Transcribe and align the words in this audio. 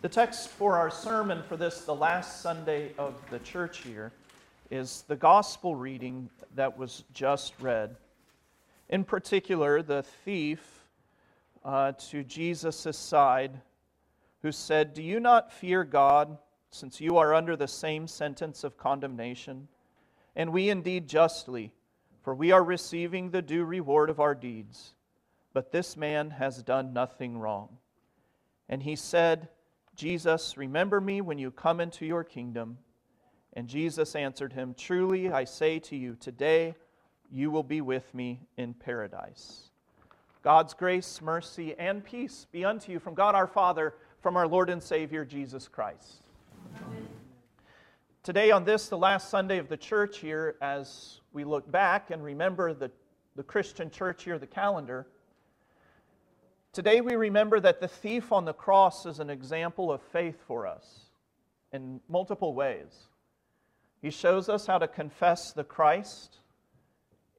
The 0.00 0.08
text 0.08 0.50
for 0.50 0.76
our 0.76 0.92
sermon 0.92 1.42
for 1.42 1.56
this, 1.56 1.80
the 1.80 1.94
last 1.94 2.40
Sunday 2.40 2.92
of 2.98 3.20
the 3.30 3.40
church 3.40 3.84
year, 3.84 4.12
is 4.70 5.02
the 5.08 5.16
gospel 5.16 5.74
reading 5.74 6.30
that 6.54 6.78
was 6.78 7.02
just 7.12 7.52
read. 7.60 7.96
In 8.88 9.02
particular, 9.02 9.82
the 9.82 10.04
thief 10.04 10.84
uh, 11.64 11.92
to 12.10 12.22
Jesus' 12.22 12.96
side, 12.96 13.60
who 14.42 14.52
said, 14.52 14.94
Do 14.94 15.02
you 15.02 15.18
not 15.18 15.52
fear 15.52 15.82
God, 15.82 16.38
since 16.70 17.00
you 17.00 17.16
are 17.16 17.34
under 17.34 17.56
the 17.56 17.66
same 17.66 18.06
sentence 18.06 18.62
of 18.62 18.78
condemnation? 18.78 19.66
And 20.36 20.52
we 20.52 20.70
indeed 20.70 21.08
justly, 21.08 21.72
for 22.22 22.36
we 22.36 22.52
are 22.52 22.62
receiving 22.62 23.30
the 23.30 23.42
due 23.42 23.64
reward 23.64 24.10
of 24.10 24.20
our 24.20 24.36
deeds. 24.36 24.94
But 25.52 25.72
this 25.72 25.96
man 25.96 26.30
has 26.30 26.62
done 26.62 26.92
nothing 26.92 27.36
wrong. 27.36 27.78
And 28.68 28.84
he 28.84 28.94
said, 28.94 29.48
Jesus, 29.98 30.56
remember 30.56 31.00
me 31.00 31.20
when 31.20 31.38
you 31.38 31.50
come 31.50 31.80
into 31.80 32.06
your 32.06 32.22
kingdom. 32.22 32.78
And 33.54 33.66
Jesus 33.66 34.14
answered 34.14 34.52
him, 34.52 34.76
Truly 34.78 35.32
I 35.32 35.42
say 35.42 35.80
to 35.80 35.96
you, 35.96 36.14
today 36.14 36.76
you 37.32 37.50
will 37.50 37.64
be 37.64 37.80
with 37.80 38.14
me 38.14 38.46
in 38.56 38.74
paradise. 38.74 39.70
God's 40.44 40.72
grace, 40.72 41.20
mercy, 41.20 41.74
and 41.80 42.04
peace 42.04 42.46
be 42.52 42.64
unto 42.64 42.92
you 42.92 43.00
from 43.00 43.14
God 43.14 43.34
our 43.34 43.48
Father, 43.48 43.94
from 44.22 44.36
our 44.36 44.46
Lord 44.46 44.70
and 44.70 44.80
Savior 44.80 45.24
Jesus 45.24 45.66
Christ. 45.66 46.22
Amen. 46.86 47.08
Today, 48.22 48.52
on 48.52 48.62
this, 48.62 48.88
the 48.88 48.96
last 48.96 49.30
Sunday 49.30 49.58
of 49.58 49.68
the 49.68 49.76
church 49.76 50.22
year, 50.22 50.54
as 50.62 51.22
we 51.32 51.42
look 51.42 51.68
back 51.72 52.12
and 52.12 52.22
remember 52.22 52.72
the, 52.72 52.92
the 53.34 53.42
Christian 53.42 53.90
church 53.90 54.28
year, 54.28 54.38
the 54.38 54.46
calendar, 54.46 55.08
Today 56.78 57.00
we 57.00 57.16
remember 57.16 57.58
that 57.58 57.80
the 57.80 57.88
thief 57.88 58.30
on 58.30 58.44
the 58.44 58.52
cross 58.52 59.04
is 59.04 59.18
an 59.18 59.30
example 59.30 59.90
of 59.90 60.00
faith 60.00 60.36
for 60.46 60.64
us 60.64 61.06
in 61.72 62.00
multiple 62.08 62.54
ways. 62.54 63.08
He 64.00 64.10
shows 64.10 64.48
us 64.48 64.64
how 64.64 64.78
to 64.78 64.86
confess 64.86 65.50
the 65.50 65.64
Christ 65.64 66.36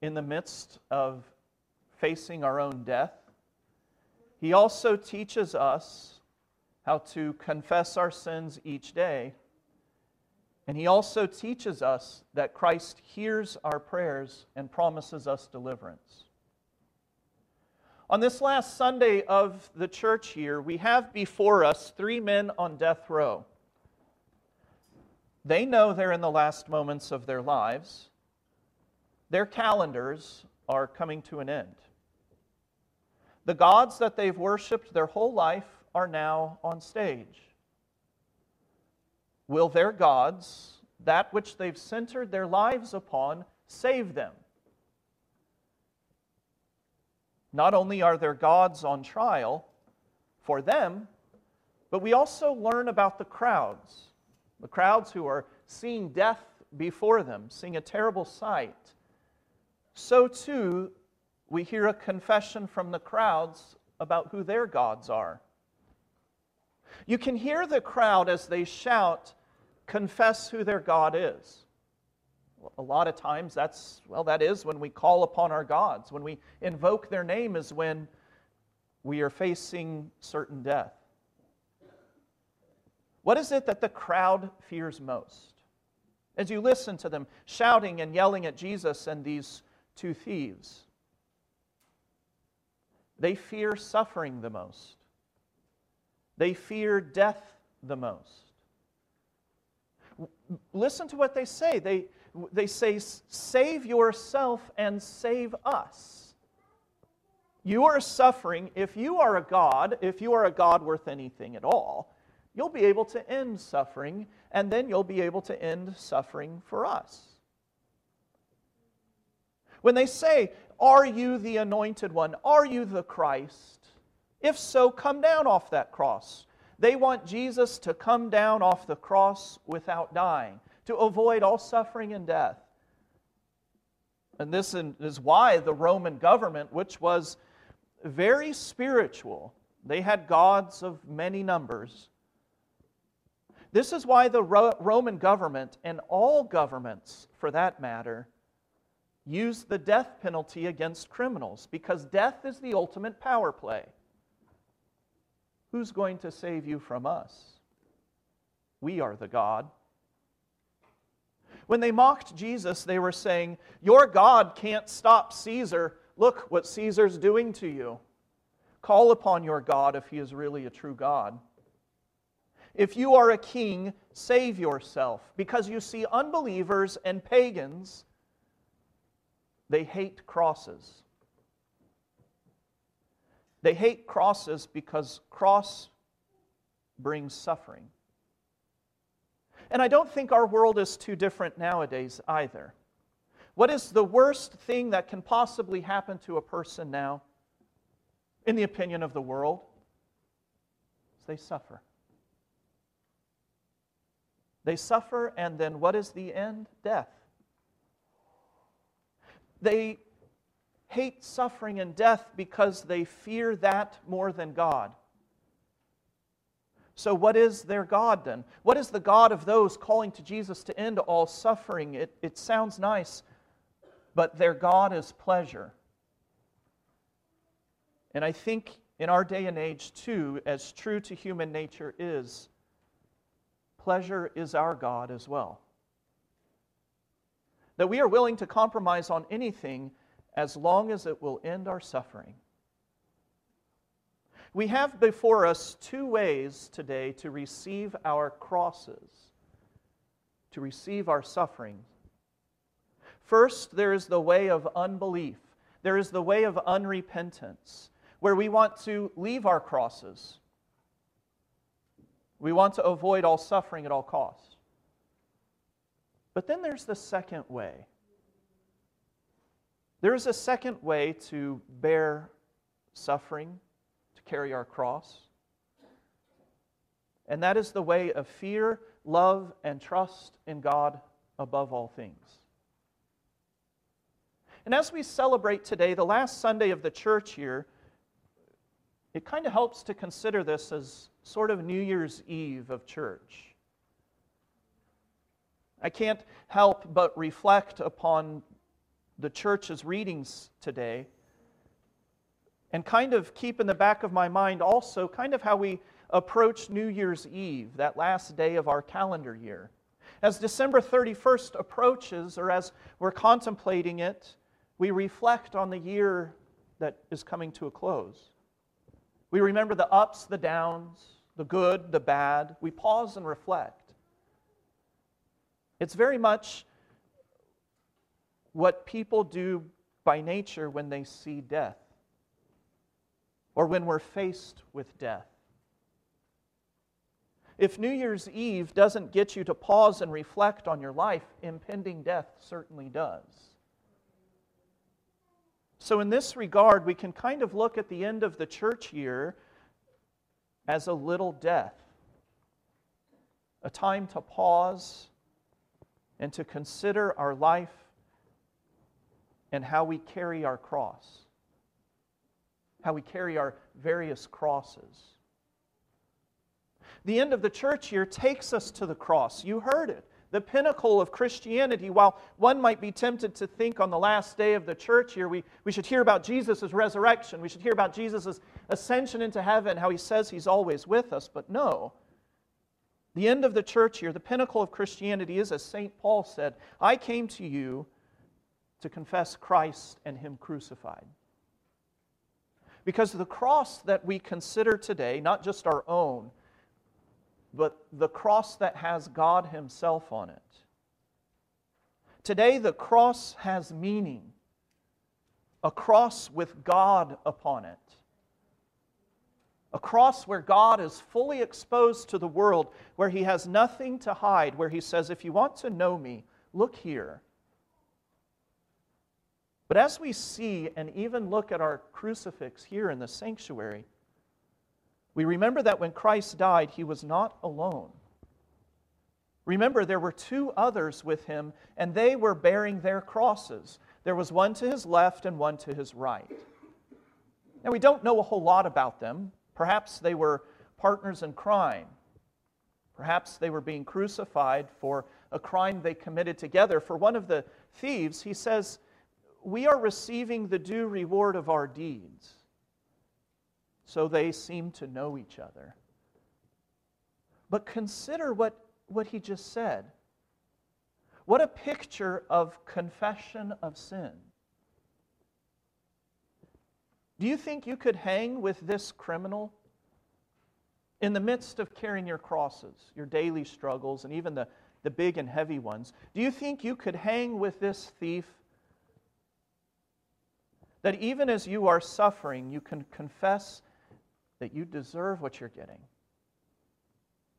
in 0.02 0.12
the 0.12 0.20
midst 0.20 0.78
of 0.90 1.24
facing 1.96 2.44
our 2.44 2.60
own 2.60 2.84
death. 2.84 3.14
He 4.42 4.52
also 4.52 4.94
teaches 4.94 5.54
us 5.54 6.20
how 6.84 6.98
to 7.14 7.32
confess 7.32 7.96
our 7.96 8.10
sins 8.10 8.60
each 8.62 8.92
day. 8.92 9.32
And 10.66 10.76
he 10.76 10.86
also 10.86 11.24
teaches 11.24 11.80
us 11.80 12.24
that 12.34 12.52
Christ 12.52 13.00
hears 13.02 13.56
our 13.64 13.80
prayers 13.80 14.44
and 14.54 14.70
promises 14.70 15.26
us 15.26 15.46
deliverance. 15.46 16.24
On 18.10 18.18
this 18.18 18.40
last 18.40 18.76
Sunday 18.76 19.22
of 19.22 19.70
the 19.76 19.86
church 19.86 20.34
year, 20.34 20.60
we 20.60 20.78
have 20.78 21.12
before 21.12 21.64
us 21.64 21.92
three 21.96 22.18
men 22.18 22.50
on 22.58 22.76
death 22.76 23.08
row. 23.08 23.44
They 25.44 25.64
know 25.64 25.92
they're 25.92 26.10
in 26.10 26.20
the 26.20 26.28
last 26.28 26.68
moments 26.68 27.12
of 27.12 27.26
their 27.26 27.40
lives. 27.40 28.08
Their 29.30 29.46
calendars 29.46 30.44
are 30.68 30.88
coming 30.88 31.22
to 31.22 31.38
an 31.38 31.48
end. 31.48 31.76
The 33.44 33.54
gods 33.54 33.98
that 33.98 34.16
they've 34.16 34.36
worshiped 34.36 34.92
their 34.92 35.06
whole 35.06 35.32
life 35.32 35.68
are 35.94 36.08
now 36.08 36.58
on 36.64 36.80
stage. 36.80 37.40
Will 39.46 39.68
their 39.68 39.92
gods, 39.92 40.78
that 41.04 41.32
which 41.32 41.58
they've 41.58 41.78
centered 41.78 42.32
their 42.32 42.48
lives 42.48 42.92
upon, 42.92 43.44
save 43.68 44.14
them? 44.14 44.32
Not 47.52 47.74
only 47.74 48.02
are 48.02 48.16
there 48.16 48.34
gods 48.34 48.84
on 48.84 49.02
trial 49.02 49.66
for 50.42 50.62
them, 50.62 51.08
but 51.90 52.02
we 52.02 52.12
also 52.12 52.52
learn 52.52 52.88
about 52.88 53.18
the 53.18 53.24
crowds. 53.24 54.08
The 54.60 54.68
crowds 54.68 55.10
who 55.10 55.26
are 55.26 55.46
seeing 55.66 56.10
death 56.10 56.44
before 56.76 57.22
them, 57.22 57.46
seeing 57.48 57.76
a 57.76 57.80
terrible 57.80 58.24
sight. 58.24 58.94
So 59.94 60.28
too, 60.28 60.92
we 61.48 61.64
hear 61.64 61.88
a 61.88 61.94
confession 61.94 62.66
from 62.66 62.92
the 62.92 63.00
crowds 63.00 63.76
about 63.98 64.28
who 64.30 64.44
their 64.44 64.66
gods 64.66 65.10
are. 65.10 65.40
You 67.06 67.18
can 67.18 67.36
hear 67.36 67.66
the 67.66 67.80
crowd 67.80 68.28
as 68.28 68.46
they 68.46 68.64
shout, 68.64 69.34
Confess 69.90 70.48
who 70.48 70.62
their 70.62 70.78
God 70.78 71.16
is 71.16 71.64
a 72.78 72.82
lot 72.82 73.08
of 73.08 73.16
times 73.16 73.54
that's, 73.54 74.02
well, 74.08 74.24
that 74.24 74.42
is 74.42 74.64
when 74.64 74.80
we 74.80 74.88
call 74.88 75.22
upon 75.22 75.52
our 75.52 75.64
gods. 75.64 76.12
When 76.12 76.22
we 76.22 76.38
invoke 76.60 77.10
their 77.10 77.24
name 77.24 77.56
is 77.56 77.72
when 77.72 78.08
we 79.02 79.22
are 79.22 79.30
facing 79.30 80.10
certain 80.20 80.62
death. 80.62 80.92
What 83.22 83.38
is 83.38 83.52
it 83.52 83.66
that 83.66 83.80
the 83.80 83.88
crowd 83.88 84.50
fears 84.68 85.00
most? 85.00 85.54
As 86.36 86.50
you 86.50 86.60
listen 86.60 86.96
to 86.98 87.08
them 87.08 87.26
shouting 87.44 88.00
and 88.00 88.14
yelling 88.14 88.46
at 88.46 88.56
Jesus 88.56 89.06
and 89.06 89.24
these 89.24 89.62
two 89.96 90.14
thieves, 90.14 90.84
they 93.18 93.34
fear 93.34 93.76
suffering 93.76 94.40
the 94.40 94.50
most. 94.50 94.96
They 96.38 96.54
fear 96.54 97.00
death 97.00 97.54
the 97.82 97.96
most. 97.96 98.52
Listen 100.72 101.06
to 101.08 101.16
what 101.16 101.34
they 101.34 101.44
say. 101.44 101.78
They, 101.78 102.06
they 102.52 102.66
say, 102.66 102.98
Save 102.98 103.86
yourself 103.86 104.70
and 104.76 105.02
save 105.02 105.54
us. 105.64 106.34
You 107.62 107.84
are 107.84 108.00
suffering. 108.00 108.70
If 108.74 108.96
you 108.96 109.18
are 109.18 109.36
a 109.36 109.42
God, 109.42 109.98
if 110.00 110.20
you 110.20 110.32
are 110.32 110.46
a 110.46 110.50
God 110.50 110.82
worth 110.82 111.08
anything 111.08 111.56
at 111.56 111.64
all, 111.64 112.16
you'll 112.54 112.70
be 112.70 112.84
able 112.84 113.04
to 113.06 113.30
end 113.30 113.60
suffering, 113.60 114.26
and 114.52 114.70
then 114.70 114.88
you'll 114.88 115.04
be 115.04 115.20
able 115.20 115.42
to 115.42 115.62
end 115.62 115.94
suffering 115.96 116.62
for 116.64 116.86
us. 116.86 117.20
When 119.82 119.94
they 119.94 120.06
say, 120.06 120.52
Are 120.78 121.04
you 121.04 121.38
the 121.38 121.58
anointed 121.58 122.12
one? 122.12 122.34
Are 122.44 122.64
you 122.64 122.84
the 122.84 123.02
Christ? 123.02 123.86
If 124.40 124.58
so, 124.58 124.90
come 124.90 125.20
down 125.20 125.46
off 125.46 125.70
that 125.70 125.92
cross. 125.92 126.46
They 126.78 126.96
want 126.96 127.26
Jesus 127.26 127.78
to 127.80 127.92
come 127.92 128.30
down 128.30 128.62
off 128.62 128.86
the 128.86 128.96
cross 128.96 129.58
without 129.66 130.14
dying 130.14 130.60
to 130.90 130.96
avoid 130.96 131.44
all 131.44 131.56
suffering 131.56 132.12
and 132.14 132.26
death. 132.26 132.58
And 134.40 134.52
this 134.52 134.74
is 134.74 135.20
why 135.20 135.58
the 135.58 135.72
Roman 135.72 136.18
government, 136.18 136.72
which 136.72 137.00
was 137.00 137.36
very 138.02 138.52
spiritual, 138.52 139.54
they 139.84 140.00
had 140.00 140.26
gods 140.26 140.82
of 140.82 140.98
many 141.08 141.44
numbers. 141.44 142.08
This 143.70 143.92
is 143.92 144.04
why 144.04 144.26
the 144.26 144.42
Roman 144.42 145.18
government, 145.18 145.78
and 145.84 146.00
all 146.08 146.42
governments 146.42 147.28
for 147.38 147.52
that 147.52 147.80
matter, 147.80 148.26
use 149.24 149.62
the 149.62 149.78
death 149.78 150.16
penalty 150.20 150.66
against 150.66 151.08
criminals 151.08 151.68
because 151.70 152.04
death 152.06 152.44
is 152.44 152.58
the 152.58 152.74
ultimate 152.74 153.20
power 153.20 153.52
play. 153.52 153.84
Who's 155.70 155.92
going 155.92 156.18
to 156.18 156.32
save 156.32 156.66
you 156.66 156.80
from 156.80 157.06
us? 157.06 157.60
We 158.80 158.98
are 158.98 159.14
the 159.14 159.28
God. 159.28 159.70
When 161.70 161.78
they 161.78 161.92
mocked 161.92 162.34
Jesus, 162.34 162.82
they 162.82 162.98
were 162.98 163.12
saying, 163.12 163.56
Your 163.80 164.04
God 164.08 164.56
can't 164.56 164.88
stop 164.88 165.32
Caesar. 165.32 165.98
Look 166.16 166.50
what 166.50 166.66
Caesar's 166.66 167.16
doing 167.16 167.52
to 167.52 167.68
you. 167.68 168.00
Call 168.82 169.12
upon 169.12 169.44
your 169.44 169.60
God 169.60 169.94
if 169.94 170.04
he 170.08 170.18
is 170.18 170.34
really 170.34 170.66
a 170.66 170.70
true 170.70 170.96
God. 170.96 171.38
If 172.74 172.96
you 172.96 173.14
are 173.14 173.30
a 173.30 173.38
king, 173.38 173.92
save 174.14 174.58
yourself. 174.58 175.20
Because 175.36 175.68
you 175.68 175.78
see, 175.78 176.06
unbelievers 176.10 176.98
and 177.04 177.24
pagans, 177.24 178.04
they 179.68 179.84
hate 179.84 180.26
crosses. 180.26 181.04
They 183.62 183.74
hate 183.74 184.08
crosses 184.08 184.66
because 184.66 185.20
cross 185.30 185.88
brings 186.98 187.32
suffering. 187.32 187.86
And 189.70 189.80
I 189.80 189.88
don't 189.88 190.10
think 190.10 190.32
our 190.32 190.46
world 190.46 190.78
is 190.78 190.96
too 190.96 191.16
different 191.16 191.56
nowadays 191.58 192.20
either. 192.26 192.74
What 193.54 193.70
is 193.70 193.90
the 193.90 194.04
worst 194.04 194.52
thing 194.52 194.90
that 194.90 195.08
can 195.08 195.22
possibly 195.22 195.80
happen 195.80 196.18
to 196.26 196.36
a 196.36 196.42
person 196.42 196.90
now, 196.90 197.22
in 198.46 198.56
the 198.56 198.62
opinion 198.62 199.02
of 199.02 199.12
the 199.12 199.20
world? 199.20 199.60
They 201.26 201.36
suffer. 201.36 201.80
They 204.64 204.76
suffer, 204.76 205.32
and 205.36 205.58
then 205.58 205.78
what 205.78 205.94
is 205.94 206.10
the 206.10 206.34
end? 206.34 206.68
Death. 206.82 207.08
They 209.62 209.98
hate 210.88 211.24
suffering 211.24 211.78
and 211.78 211.94
death 211.94 212.26
because 212.36 212.82
they 212.82 213.04
fear 213.04 213.54
that 213.56 213.98
more 214.08 214.32
than 214.32 214.52
God. 214.52 214.90
So, 217.00 217.14
what 217.14 217.34
is 217.34 217.62
their 217.62 217.84
God 217.84 218.26
then? 218.26 218.44
What 218.62 218.76
is 218.76 218.90
the 218.90 219.00
God 219.00 219.32
of 219.32 219.46
those 219.46 219.78
calling 219.78 220.12
to 220.12 220.22
Jesus 220.22 220.62
to 220.64 220.78
end 220.78 220.98
all 220.98 221.26
suffering? 221.26 221.94
It, 221.94 222.14
it 222.20 222.36
sounds 222.36 222.78
nice, 222.78 223.22
but 224.14 224.36
their 224.36 224.52
God 224.52 224.92
is 224.92 225.10
pleasure. 225.12 225.72
And 228.12 228.22
I 228.22 228.32
think 228.32 228.76
in 228.98 229.08
our 229.08 229.24
day 229.24 229.46
and 229.46 229.56
age, 229.56 229.94
too, 229.94 230.42
as 230.44 230.72
true 230.72 231.00
to 231.00 231.14
human 231.14 231.50
nature 231.52 231.94
is, 231.98 232.50
pleasure 233.78 234.30
is 234.34 234.54
our 234.54 234.74
God 234.74 235.10
as 235.10 235.26
well. 235.26 235.62
That 237.78 237.88
we 237.88 238.02
are 238.02 238.08
willing 238.08 238.36
to 238.36 238.46
compromise 238.46 239.08
on 239.08 239.24
anything 239.30 239.90
as 240.36 240.54
long 240.54 240.90
as 240.90 241.06
it 241.06 241.22
will 241.22 241.40
end 241.44 241.66
our 241.66 241.80
suffering. 241.80 242.34
We 244.52 244.66
have 244.66 244.98
before 244.98 245.46
us 245.46 245.76
two 245.80 246.06
ways 246.06 246.68
today 246.72 247.12
to 247.12 247.30
receive 247.30 247.94
our 248.04 248.30
crosses, 248.30 249.30
to 250.50 250.60
receive 250.60 251.08
our 251.08 251.22
sufferings. 251.22 251.86
First, 253.22 253.76
there 253.76 253.92
is 253.92 254.06
the 254.06 254.20
way 254.20 254.50
of 254.50 254.68
unbelief, 254.74 255.38
there 255.82 255.96
is 255.96 256.10
the 256.10 256.22
way 256.22 256.42
of 256.42 256.56
unrepentance 256.66 257.90
where 258.18 258.34
we 258.34 258.48
want 258.48 258.76
to 258.78 259.12
leave 259.16 259.46
our 259.46 259.60
crosses. 259.60 260.38
We 262.40 262.52
want 262.52 262.74
to 262.74 262.82
avoid 262.82 263.24
all 263.24 263.38
suffering 263.38 263.86
at 263.86 263.92
all 263.92 264.02
costs. 264.02 264.56
But 266.34 266.46
then 266.46 266.60
there's 266.60 266.84
the 266.84 266.94
second 266.94 267.44
way. 267.48 267.72
There 270.00 270.14
is 270.14 270.26
a 270.26 270.32
second 270.32 270.82
way 270.82 271.14
to 271.28 271.60
bear 271.80 272.30
suffering, 272.94 273.60
carry 274.30 274.52
our 274.52 274.64
cross. 274.64 275.18
And 277.26 277.42
that 277.42 277.56
is 277.56 277.72
the 277.72 277.82
way 277.82 278.12
of 278.12 278.28
fear, 278.28 278.80
love, 279.04 279.52
and 279.64 279.80
trust 279.80 280.38
in 280.46 280.60
God 280.60 281.00
above 281.38 281.72
all 281.72 281.88
things. 281.88 282.38
And 284.64 284.74
as 284.74 284.92
we 284.92 285.02
celebrate 285.02 285.64
today, 285.64 285.94
the 285.94 286.06
last 286.06 286.40
Sunday 286.40 286.70
of 286.70 286.82
the 286.82 286.90
church 286.90 287.36
year, 287.36 287.66
it 289.14 289.24
kind 289.24 289.46
of 289.46 289.52
helps 289.52 289.82
to 289.84 289.94
consider 289.94 290.44
this 290.44 290.70
as 290.70 291.08
sort 291.24 291.50
of 291.50 291.64
New 291.64 291.80
Year's 291.80 292.22
Eve 292.28 292.70
of 292.70 292.86
church. 292.86 293.56
I 295.82 295.90
can't 295.90 296.20
help 296.46 296.92
but 296.94 297.16
reflect 297.18 297.80
upon 297.80 298.42
the 299.18 299.30
church's 299.30 299.84
readings 299.84 300.50
today 300.60 301.06
and 302.72 302.84
kind 302.84 303.14
of 303.14 303.34
keep 303.34 303.60
in 303.60 303.66
the 303.66 303.74
back 303.74 304.02
of 304.02 304.12
my 304.12 304.28
mind 304.28 304.62
also 304.62 305.08
kind 305.08 305.34
of 305.34 305.42
how 305.42 305.56
we 305.56 305.80
approach 306.10 306.70
New 306.70 306.86
Year's 306.86 307.26
Eve, 307.28 307.76
that 307.76 307.96
last 307.96 308.36
day 308.36 308.56
of 308.56 308.68
our 308.68 308.82
calendar 308.82 309.34
year. 309.34 309.70
As 310.22 310.38
December 310.38 310.80
31st 310.80 311.58
approaches, 311.58 312.36
or 312.36 312.50
as 312.50 312.72
we're 312.98 313.12
contemplating 313.12 314.00
it, 314.00 314.34
we 314.78 314.90
reflect 314.90 315.54
on 315.54 315.70
the 315.70 315.78
year 315.78 316.34
that 316.78 316.98
is 317.10 317.22
coming 317.22 317.52
to 317.52 317.66
a 317.66 317.70
close. 317.70 318.30
We 319.30 319.40
remember 319.40 319.74
the 319.74 319.88
ups, 319.88 320.24
the 320.24 320.38
downs, 320.38 320.98
the 321.36 321.44
good, 321.44 321.92
the 321.92 322.00
bad. 322.00 322.56
We 322.60 322.70
pause 322.70 323.16
and 323.16 323.26
reflect. 323.26 323.94
It's 325.78 325.94
very 325.94 326.18
much 326.18 326.66
what 328.52 328.84
people 328.84 329.24
do 329.24 329.64
by 330.04 330.20
nature 330.20 330.68
when 330.68 330.88
they 330.88 331.04
see 331.04 331.40
death 331.40 331.76
or 333.54 333.66
when 333.66 333.86
we're 333.86 333.98
faced 333.98 334.62
with 334.72 334.96
death. 334.98 335.26
If 337.58 337.78
New 337.78 337.90
Year's 337.90 338.28
Eve 338.30 338.72
doesn't 338.72 339.12
get 339.12 339.36
you 339.36 339.44
to 339.44 339.54
pause 339.54 340.00
and 340.00 340.10
reflect 340.10 340.66
on 340.66 340.80
your 340.80 340.92
life, 340.92 341.26
impending 341.42 342.02
death 342.02 342.26
certainly 342.40 342.88
does. 342.88 343.50
So, 345.78 346.00
in 346.00 346.08
this 346.08 346.36
regard, 346.36 346.86
we 346.86 346.94
can 346.94 347.12
kind 347.12 347.42
of 347.42 347.54
look 347.54 347.78
at 347.78 347.88
the 347.88 348.04
end 348.04 348.22
of 348.22 348.36
the 348.36 348.46
church 348.46 348.92
year 348.92 349.36
as 350.68 350.86
a 350.86 350.92
little 350.92 351.32
death, 351.32 351.74
a 353.62 353.70
time 353.70 354.06
to 354.08 354.20
pause 354.20 355.08
and 356.18 356.32
to 356.34 356.44
consider 356.44 357.18
our 357.18 357.34
life 357.34 357.72
and 359.52 359.64
how 359.64 359.84
we 359.84 359.98
carry 359.98 360.44
our 360.44 360.58
cross, 360.58 361.26
how 362.82 362.92
we 362.92 363.02
carry 363.02 363.38
our 363.38 363.54
various 363.82 364.26
crosses. 364.26 365.14
The 367.04 367.20
end 367.20 367.32
of 367.32 367.42
the 367.42 367.50
church 367.50 367.92
year 367.92 368.04
takes 368.04 368.52
us 368.52 368.70
to 368.72 368.86
the 368.86 368.94
cross. 368.94 369.44
You 369.44 369.60
heard 369.60 369.90
it 369.90 370.04
the 370.30 370.40
pinnacle 370.40 371.00
of 371.00 371.10
Christianity. 371.10 371.90
While 371.90 372.18
one 372.36 372.60
might 372.60 372.80
be 372.80 372.92
tempted 372.92 373.34
to 373.36 373.46
think 373.46 373.80
on 373.80 373.90
the 373.90 373.98
last 373.98 374.36
day 374.36 374.54
of 374.54 374.66
the 374.66 374.74
church 374.74 375.16
year, 375.16 375.28
we, 375.28 375.44
we 375.64 375.72
should 375.72 375.86
hear 375.86 376.00
about 376.00 376.22
Jesus' 376.22 376.72
resurrection. 376.72 377.40
We 377.40 377.48
should 377.48 377.62
hear 377.62 377.72
about 377.72 377.94
Jesus' 377.94 378.40
ascension 378.68 379.22
into 379.22 379.42
heaven, 379.42 379.76
how 379.76 379.90
he 379.90 379.96
says 379.96 380.30
he's 380.30 380.46
always 380.46 380.86
with 380.86 381.12
us. 381.12 381.28
But 381.32 381.50
no. 381.50 381.92
The 383.14 383.26
end 383.26 383.44
of 383.44 383.54
the 383.54 383.62
church 383.62 384.02
year, 384.02 384.12
the 384.12 384.20
pinnacle 384.20 384.62
of 384.62 384.70
Christianity 384.70 385.40
is, 385.40 385.50
as 385.50 385.64
St. 385.64 385.96
Paul 385.98 386.22
said, 386.22 386.54
I 386.80 386.96
came 386.96 387.26
to 387.28 387.44
you 387.44 387.86
to 388.82 388.88
confess 388.88 389.36
Christ 389.36 389.98
and 390.04 390.16
him 390.16 390.38
crucified. 390.40 391.04
Because 392.84 393.12
the 393.12 393.26
cross 393.26 393.78
that 393.82 394.04
we 394.04 394.18
consider 394.18 394.76
today, 394.76 395.20
not 395.20 395.42
just 395.42 395.66
our 395.66 395.84
own, 395.86 396.30
but 397.52 397.76
the 397.92 398.08
cross 398.08 398.56
that 398.56 398.76
has 398.76 399.08
God 399.08 399.46
Himself 399.46 400.12
on 400.12 400.30
it. 400.30 400.42
Today, 402.22 402.58
the 402.58 402.72
cross 402.72 403.34
has 403.40 403.72
meaning 403.72 404.22
a 405.62 405.70
cross 405.70 406.30
with 406.30 406.64
God 406.64 407.18
upon 407.26 407.64
it. 407.64 407.78
A 409.72 409.78
cross 409.78 410.26
where 410.26 410.40
God 410.40 410.80
is 410.80 411.00
fully 411.00 411.42
exposed 411.42 412.08
to 412.08 412.18
the 412.18 412.28
world, 412.28 412.68
where 412.96 413.08
He 413.08 413.22
has 413.22 413.46
nothing 413.46 413.98
to 414.00 414.14
hide, 414.14 414.56
where 414.56 414.68
He 414.68 414.80
says, 414.80 415.10
If 415.10 415.24
you 415.24 415.32
want 415.32 415.56
to 415.58 415.70
know 415.70 415.96
me, 415.96 416.24
look 416.52 416.74
here. 416.74 417.20
But 419.70 419.76
as 419.76 420.00
we 420.00 420.12
see 420.12 420.68
and 420.74 420.90
even 420.96 421.30
look 421.30 421.52
at 421.52 421.60
our 421.60 421.82
crucifix 421.92 422.64
here 422.64 422.90
in 422.90 422.98
the 422.98 423.06
sanctuary, 423.06 423.84
we 425.14 425.24
remember 425.24 425.62
that 425.62 425.78
when 425.78 425.92
Christ 425.92 426.36
died, 426.38 426.70
he 426.70 426.82
was 426.82 427.04
not 427.04 427.36
alone. 427.44 427.90
Remember, 429.44 429.84
there 429.84 430.00
were 430.00 430.10
two 430.10 430.50
others 430.56 431.04
with 431.04 431.24
him, 431.26 431.52
and 431.76 431.94
they 431.94 432.16
were 432.16 432.34
bearing 432.34 432.80
their 432.80 433.00
crosses. 433.00 433.78
There 434.02 434.16
was 434.16 434.32
one 434.32 434.54
to 434.54 434.68
his 434.68 434.86
left 434.86 435.24
and 435.24 435.38
one 435.38 435.56
to 435.58 435.72
his 435.72 435.94
right. 435.94 436.28
Now, 437.62 437.70
we 437.70 437.78
don't 437.78 438.02
know 438.02 438.18
a 438.18 438.24
whole 438.24 438.42
lot 438.42 438.66
about 438.66 438.98
them. 438.98 439.30
Perhaps 439.54 440.00
they 440.00 440.16
were 440.16 440.42
partners 440.78 441.22
in 441.22 441.32
crime. 441.32 441.86
Perhaps 442.96 443.36
they 443.36 443.50
were 443.50 443.60
being 443.60 443.84
crucified 443.84 444.66
for 444.80 445.04
a 445.30 445.38
crime 445.38 445.80
they 445.80 445.94
committed 445.94 446.38
together. 446.38 446.80
For 446.80 446.96
one 446.96 447.14
of 447.14 447.28
the 447.28 447.44
thieves, 447.74 448.20
he 448.20 448.34
says, 448.34 448.80
We 449.42 449.66
are 449.66 449.78
receiving 449.78 450.48
the 450.48 450.58
due 450.58 450.86
reward 450.86 451.36
of 451.36 451.48
our 451.48 451.66
deeds 451.66 452.34
so 453.90 454.06
they 454.06 454.30
seem 454.30 454.70
to 454.70 454.86
know 454.86 455.18
each 455.18 455.40
other. 455.40 455.74
But 457.50 457.66
consider 457.66 458.32
what, 458.32 458.56
what 458.86 459.08
he 459.08 459.18
just 459.18 459.52
said. 459.52 459.84
What 461.24 461.40
a 461.40 461.48
picture 461.48 462.22
of 462.30 462.64
confession 462.64 463.52
of 463.62 463.76
sin. 463.76 464.12
Do 467.18 467.26
you 467.26 467.36
think 467.36 467.66
you 467.66 467.76
could 467.76 467.96
hang 467.96 468.40
with 468.40 468.60
this 468.60 468.92
criminal 468.92 469.52
in 471.00 471.12
the 471.12 471.20
midst 471.20 471.58
of 471.58 471.74
carrying 471.74 472.06
your 472.06 472.18
crosses, 472.18 472.92
your 472.94 473.06
daily 473.06 473.44
struggles, 473.44 474.04
and 474.04 474.12
even 474.12 474.36
the, 474.36 474.46
the 474.84 474.90
big 474.90 475.18
and 475.18 475.28
heavy 475.28 475.58
ones? 475.58 475.92
Do 476.14 476.22
you 476.22 476.30
think 476.30 476.62
you 476.62 476.76
could 476.76 476.94
hang 476.94 477.40
with 477.40 477.58
this 477.58 477.90
thief? 477.98 478.24
That 480.82 481.00
even 481.00 481.28
as 481.28 481.46
you 481.46 481.66
are 481.68 481.80
suffering, 481.80 482.50
you 482.50 482.60
can 482.60 482.84
confess 482.90 483.62
that 484.38 484.54
you 484.54 484.64
deserve 484.64 485.20
what 485.20 485.38
you're 485.38 485.50
getting 485.50 485.78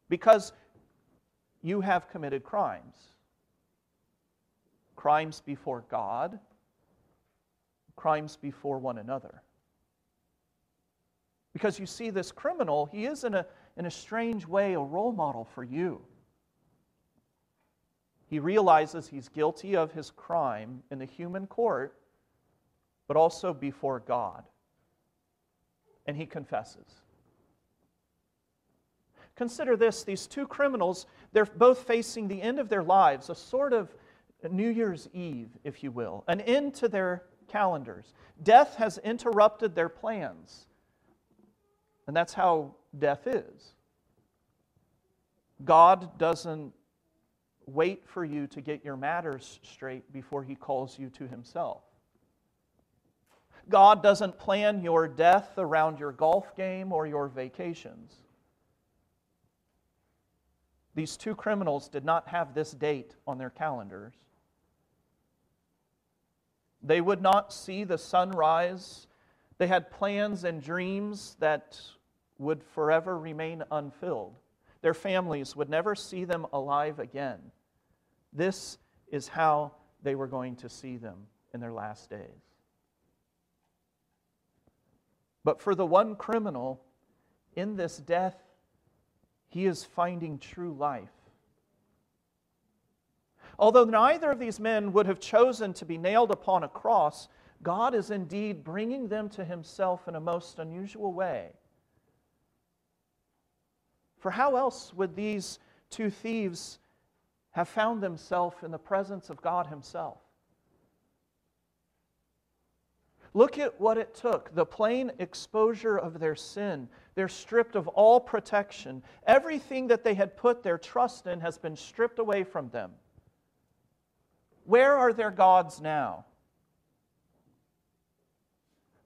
because 0.10 0.54
you 1.64 1.82
have 1.82 2.10
committed 2.10 2.44
crimes 2.44 2.96
crimes 5.02 5.42
before 5.44 5.84
God, 5.90 6.38
crimes 7.96 8.38
before 8.40 8.78
one 8.78 9.00
another. 9.00 9.42
Because 11.54 11.80
you 11.80 11.88
see, 11.88 12.12
this 12.12 12.32
criminal, 12.32 12.86
he 12.86 13.08
is 13.08 13.24
in 13.24 13.34
a, 13.34 13.48
in 13.78 13.88
a 13.88 13.92
strange 13.92 14.46
way 14.46 14.74
a 14.74 14.80
role 14.80 15.12
model 15.12 15.44
for 15.56 15.64
you. 15.64 16.02
He 18.28 18.38
realizes 18.38 19.08
he's 19.08 19.28
guilty 19.28 19.76
of 19.76 19.92
his 19.92 20.12
crime 20.12 20.84
in 20.92 21.00
the 21.00 21.06
human 21.06 21.48
court, 21.48 21.98
but 23.12 23.20
also 23.20 23.54
before 23.54 24.00
God 24.00 24.46
and 26.06 26.16
he 26.16 26.26
confesses. 26.26 27.02
Consider 29.36 29.76
this 29.76 30.06
these 30.06 30.28
two 30.28 30.48
criminals, 30.48 31.08
they're 31.34 31.44
both 31.44 31.80
facing 31.80 32.30
the 32.30 32.42
end 32.42 32.58
of 32.58 32.70
their 32.70 32.84
lives, 32.84 33.30
a 33.30 33.36
sort 33.36 33.74
of 33.74 33.94
New 34.50 34.70
Year's 34.70 35.10
Eve, 35.12 35.50
if 35.66 35.84
you 35.84 35.92
will, 35.92 36.24
an 36.30 36.40
end 36.40 36.74
to 36.76 36.88
their 36.88 37.24
calendars. 37.50 38.14
Death 38.44 38.76
has 38.76 38.98
interrupted 39.00 39.76
their 39.76 39.90
plans. 39.90 40.68
And 42.08 42.16
that's 42.16 42.34
how 42.34 42.76
death 42.98 43.28
is. 43.28 43.74
God 45.66 46.18
doesn't 46.18 46.72
wait 47.66 48.08
for 48.08 48.24
you 48.24 48.48
to 48.48 48.62
get 48.62 48.86
your 48.86 48.96
matters 48.96 49.60
straight 49.64 50.14
before 50.14 50.44
he 50.44 50.56
calls 50.56 50.98
you 50.98 51.10
to 51.10 51.28
himself. 51.28 51.82
God 53.70 54.04
doesn't 54.04 54.38
plan 54.38 54.82
your 54.82 55.08
death 55.08 55.58
around 55.58 56.00
your 56.00 56.12
golf 56.12 56.56
game 56.56 56.92
or 56.92 57.08
your 57.08 57.28
vacations. 57.28 58.14
These 60.94 61.16
two 61.18 61.36
criminals 61.36 61.88
did 61.88 62.04
not 62.04 62.28
have 62.28 62.54
this 62.54 62.72
date 62.72 63.16
on 63.26 63.38
their 63.38 63.50
calendars. 63.50 64.14
They 66.84 67.00
would 67.00 67.22
not 67.22 67.54
see 67.54 67.84
the 67.84 67.98
sunrise. 67.98 69.08
They 69.58 69.68
had 69.68 69.92
plans 69.92 70.44
and 70.44 70.62
dreams 70.62 71.38
that 71.40 71.80
would 72.40 72.64
forever 72.64 73.18
remain 73.18 73.64
unfilled. 73.72 74.36
Their 74.82 74.96
families 74.96 75.56
would 75.56 75.70
never 75.70 75.96
see 75.96 76.26
them 76.26 76.48
alive 76.52 77.00
again. 77.00 77.40
This 78.34 78.80
is 79.12 79.28
how 79.28 79.74
they 80.02 80.16
were 80.16 80.28
going 80.28 80.56
to 80.58 80.70
see 80.70 80.98
them 80.98 81.28
in 81.54 81.60
their 81.60 81.72
last 81.72 82.10
days. 82.10 82.51
But 85.44 85.62
for 85.62 85.76
the 85.76 85.86
one 85.86 86.16
criminal, 86.16 86.82
in 87.56 87.76
this 87.76 87.98
death, 87.98 88.38
he 89.50 89.66
is 89.66 89.84
finding 89.84 90.40
true 90.40 90.74
life. 90.74 91.10
Although 93.60 93.86
neither 93.86 94.32
of 94.32 94.40
these 94.40 94.60
men 94.60 94.94
would 94.94 95.06
have 95.06 95.20
chosen 95.20 95.74
to 95.74 95.86
be 95.86 95.98
nailed 95.98 96.32
upon 96.32 96.64
a 96.64 96.70
cross, 96.70 97.28
God 97.62 97.94
is 97.94 98.10
indeed 98.10 98.64
bringing 98.64 99.08
them 99.08 99.30
to 99.30 99.46
himself 99.46 100.08
in 100.08 100.16
a 100.16 100.20
most 100.20 100.58
unusual 100.58 101.14
way. 101.14 101.52
For 104.22 104.32
how 104.32 104.56
else 104.56 104.94
would 104.94 105.16
these 105.16 105.60
two 105.90 106.10
thieves 106.10 106.80
have 107.52 107.68
found 107.68 108.02
themselves 108.02 108.58
in 108.64 108.72
the 108.72 108.78
presence 108.78 109.30
of 109.30 109.42
God 109.42 109.68
Himself? 109.68 110.20
Look 113.34 113.58
at 113.58 113.80
what 113.80 113.98
it 113.98 114.14
took 114.14 114.54
the 114.54 114.66
plain 114.66 115.12
exposure 115.20 115.98
of 115.98 116.20
their 116.20 116.36
sin. 116.36 116.90
They're 117.16 117.30
stripped 117.30 117.76
of 117.76 117.88
all 117.88 118.20
protection. 118.20 119.04
Everything 119.26 119.88
that 119.88 120.04
they 120.04 120.14
had 120.14 120.36
put 120.36 120.64
their 120.64 120.78
trust 120.78 121.28
in 121.28 121.40
has 121.40 121.58
been 121.58 121.78
stripped 121.78 122.20
away 122.20 122.44
from 122.44 122.70
them. 122.70 122.92
Where 124.66 124.96
are 124.96 125.14
their 125.14 125.32
gods 125.32 125.82
now? 125.82 126.26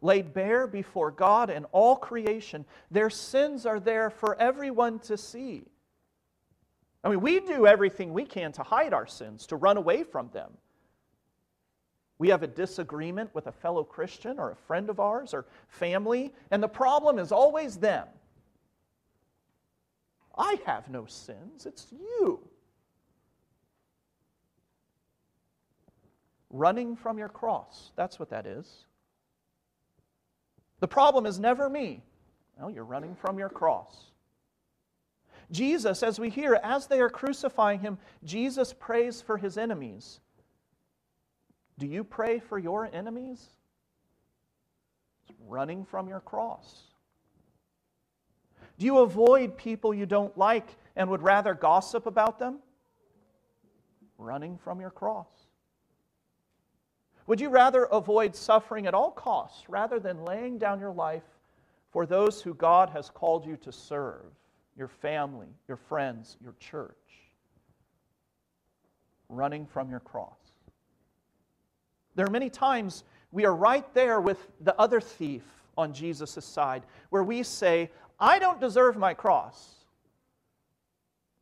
Laid 0.01 0.33
bare 0.33 0.67
before 0.67 1.11
God 1.11 1.49
and 1.49 1.65
all 1.71 1.95
creation, 1.95 2.65
their 2.91 3.09
sins 3.09 3.65
are 3.65 3.79
there 3.79 4.09
for 4.09 4.39
everyone 4.39 4.99
to 4.99 5.17
see. 5.17 5.65
I 7.03 7.09
mean, 7.09 7.21
we 7.21 7.39
do 7.39 7.67
everything 7.67 8.13
we 8.13 8.25
can 8.25 8.51
to 8.53 8.63
hide 8.63 8.93
our 8.93 9.07
sins, 9.07 9.45
to 9.47 9.55
run 9.55 9.77
away 9.77 10.03
from 10.03 10.29
them. 10.29 10.51
We 12.17 12.29
have 12.29 12.43
a 12.43 12.47
disagreement 12.47 13.33
with 13.33 13.47
a 13.47 13.51
fellow 13.51 13.83
Christian 13.83 14.39
or 14.39 14.51
a 14.51 14.55
friend 14.55 14.89
of 14.89 14.99
ours 14.99 15.33
or 15.33 15.45
family, 15.67 16.33
and 16.49 16.63
the 16.63 16.67
problem 16.67 17.19
is 17.19 17.31
always 17.31 17.77
them. 17.77 18.07
I 20.37 20.57
have 20.65 20.89
no 20.89 21.05
sins, 21.05 21.65
it's 21.65 21.87
you. 21.91 22.39
Running 26.49 26.95
from 26.95 27.17
your 27.17 27.29
cross, 27.29 27.91
that's 27.95 28.17
what 28.17 28.29
that 28.29 28.45
is. 28.45 28.85
The 30.79 30.87
problem 30.87 31.25
is 31.25 31.39
never 31.39 31.69
me. 31.69 32.01
Well, 32.57 32.69
you're 32.69 32.85
running 32.85 33.15
from 33.15 33.37
your 33.37 33.49
cross. 33.49 34.11
Jesus, 35.51 36.01
as 36.01 36.19
we 36.19 36.29
hear, 36.29 36.59
as 36.63 36.87
they 36.87 37.01
are 37.01 37.09
crucifying 37.09 37.79
him, 37.79 37.97
Jesus 38.23 38.73
prays 38.73 39.21
for 39.21 39.37
his 39.37 39.57
enemies. 39.57 40.19
Do 41.77 41.87
you 41.87 42.03
pray 42.03 42.39
for 42.39 42.57
your 42.57 42.89
enemies? 42.91 43.45
It's 45.27 45.37
running 45.47 45.85
from 45.85 46.07
your 46.07 46.21
cross. 46.21 46.83
Do 48.77 48.85
you 48.85 48.99
avoid 48.99 49.57
people 49.57 49.93
you 49.93 50.05
don't 50.05 50.37
like 50.37 50.67
and 50.95 51.09
would 51.09 51.21
rather 51.21 51.53
gossip 51.53 52.05
about 52.05 52.39
them? 52.39 52.59
Running 54.17 54.57
from 54.57 54.79
your 54.79 54.91
cross. 54.91 55.27
Would 57.27 57.41
you 57.41 57.49
rather 57.49 57.85
avoid 57.85 58.35
suffering 58.35 58.85
at 58.85 58.93
all 58.93 59.11
costs 59.11 59.67
rather 59.67 59.99
than 59.99 60.23
laying 60.23 60.57
down 60.57 60.79
your 60.79 60.93
life 60.93 61.23
for 61.91 62.05
those 62.05 62.41
who 62.41 62.53
God 62.53 62.89
has 62.91 63.09
called 63.09 63.45
you 63.45 63.57
to 63.57 63.71
serve? 63.71 64.25
Your 64.77 64.87
family, 64.87 65.47
your 65.67 65.77
friends, 65.77 66.37
your 66.41 66.53
church. 66.59 66.95
Running 69.27 69.65
from 69.65 69.89
your 69.89 70.01
cross. 70.01 70.44
There 72.15 72.25
are 72.25 72.31
many 72.31 72.49
times 72.49 73.03
we 73.31 73.45
are 73.45 73.55
right 73.55 73.91
there 73.93 74.21
with 74.21 74.47
the 74.61 74.79
other 74.79 75.01
thief 75.01 75.43
on 75.77 75.93
Jesus' 75.93 76.45
side 76.45 76.83
where 77.09 77.23
we 77.23 77.43
say, 77.43 77.91
I 78.19 78.39
don't 78.39 78.59
deserve 78.59 78.95
my 78.95 79.13
cross. 79.13 79.75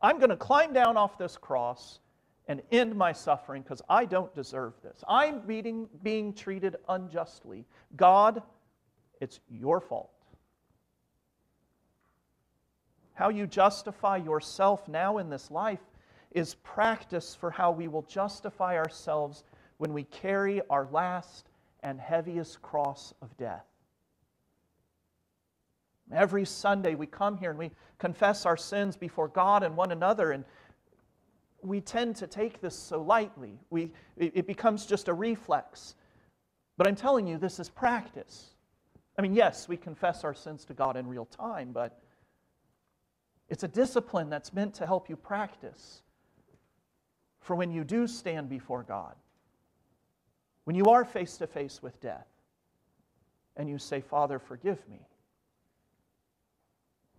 I'm 0.02 0.18
going 0.18 0.32
to 0.32 0.36
climb 0.36 0.74
down 0.74 0.98
off 0.98 1.18
this 1.18 1.38
cross 1.38 2.00
and 2.48 2.62
end 2.72 2.96
my 2.96 3.12
suffering 3.12 3.62
because 3.62 3.82
I 3.88 4.06
don't 4.06 4.34
deserve 4.36 4.74
this. 4.84 5.04
I'm 5.08 5.40
being, 5.42 5.88
being 6.02 6.34
treated 6.34 6.76
unjustly. 6.90 7.66
God, 7.96 8.42
it's 9.22 9.40
your 9.50 9.80
fault. 9.80 10.10
How 13.14 13.30
you 13.30 13.48
justify 13.48 14.18
yourself 14.18 14.88
now 14.88 15.20
in 15.20 15.30
this 15.30 15.52
life 15.52 15.80
is 16.32 16.56
practice 16.56 17.36
for 17.36 17.52
how 17.52 17.72
we 17.72 17.88
will 17.88 18.02
justify 18.04 18.76
ourselves 18.76 19.44
when 19.78 19.94
we 19.94 20.04
carry 20.04 20.62
our 20.70 20.88
last 20.92 21.50
and 21.82 22.00
heaviest 22.00 22.62
cross 22.62 23.14
of 23.22 23.36
death. 23.38 23.66
Every 26.12 26.46
Sunday 26.46 26.96
we 26.96 27.08
come 27.08 27.38
here 27.38 27.50
and 27.50 27.60
we 27.60 27.72
confess 27.98 28.46
our 28.46 28.58
sins 28.58 28.96
before 28.98 29.28
God 29.28 29.64
and 29.64 29.76
one 29.76 29.92
another, 29.92 30.32
and 30.32 30.44
we 31.62 31.82
tend 31.82 32.16
to 32.18 32.28
take 32.28 32.62
this 32.62 32.78
so 32.78 33.02
lightly. 33.02 33.60
We, 33.70 33.92
it 34.18 34.46
becomes 34.46 34.86
just 34.86 35.08
a 35.08 35.14
reflex. 35.14 35.96
But 36.78 36.88
I'm 36.88 36.96
telling 36.96 37.28
you, 37.28 37.38
this 37.38 37.60
is 37.60 37.70
practice. 37.70 38.56
I 39.18 39.22
mean, 39.22 39.34
yes, 39.34 39.68
we 39.68 39.78
confess 39.78 40.24
our 40.24 40.34
sins 40.34 40.66
to 40.66 40.74
God 40.74 40.98
in 40.98 41.08
real 41.08 41.26
time, 41.26 41.72
but 41.72 42.02
it's 43.50 43.64
a 43.64 43.68
discipline 43.68 44.30
that's 44.30 44.54
meant 44.54 44.74
to 44.76 44.86
help 44.86 45.10
you 45.10 45.16
practice 45.16 46.02
for 47.40 47.56
when 47.56 47.72
you 47.72 47.84
do 47.84 48.08
stand 48.08 48.50
before 48.50 48.84
God, 48.84 49.16
when 50.66 50.76
you 50.76 50.86
are 50.86 51.06
face 51.06 51.38
to 51.38 51.48
face 51.48 51.82
with 51.82 52.00
death, 52.02 52.28
and 53.56 53.70
you 53.70 53.78
say, 53.78 54.02
Father, 54.02 54.40
forgive 54.40 54.88
me. 54.90 55.00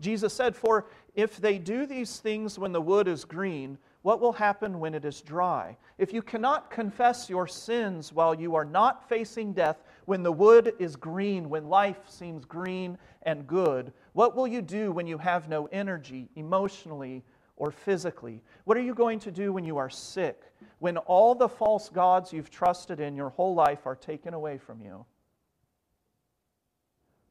Jesus 0.01 0.33
said, 0.33 0.57
For 0.57 0.87
if 1.15 1.37
they 1.37 1.59
do 1.59 1.87
these 1.87 2.19
things 2.19 2.59
when 2.59 2.73
the 2.73 2.81
wood 2.81 3.07
is 3.07 3.25
green, 3.25 3.79
what 4.03 4.21
will 4.21 4.33
happen 4.33 4.81
when 4.81 4.95
it 4.95 5.05
is 5.07 5.23
dry? 5.23 5.79
If 5.97 6.13
you 6.13 6.21
cannot 6.21 6.71
confess 6.71 7.31
your 7.31 7.47
sins 7.47 8.13
while 8.13 8.35
you 8.35 8.55
are 8.55 8.65
not 8.65 9.09
facing 9.09 9.55
death, 9.55 9.83
when 10.05 10.23
the 10.23 10.33
wood 10.33 10.75
is 10.79 10.95
green, 10.95 11.49
when 11.49 11.69
life 11.71 12.01
seems 12.07 12.45
green 12.45 12.99
and 13.23 13.47
good, 13.47 13.95
what 14.13 14.37
will 14.37 14.47
you 14.47 14.61
do 14.61 14.93
when 14.93 15.07
you 15.07 15.17
have 15.17 15.49
no 15.49 15.67
energy, 15.73 16.29
emotionally 16.37 17.23
or 17.56 17.70
physically? 17.70 18.42
What 18.64 18.76
are 18.76 18.82
you 18.82 18.94
going 18.94 19.18
to 19.20 19.30
do 19.30 19.52
when 19.52 19.64
you 19.64 19.76
are 19.76 19.90
sick, 19.90 20.42
when 20.78 20.96
all 20.96 21.34
the 21.34 21.49
false 21.49 21.88
gods 21.88 22.32
you've 22.32 22.50
trusted 22.50 23.00
in 23.00 23.16
your 23.16 23.30
whole 23.30 23.54
life 23.54 23.87
are 23.87 23.96
taken 23.96 24.34
away 24.34 24.58
from 24.58 24.80
you? 24.80 25.04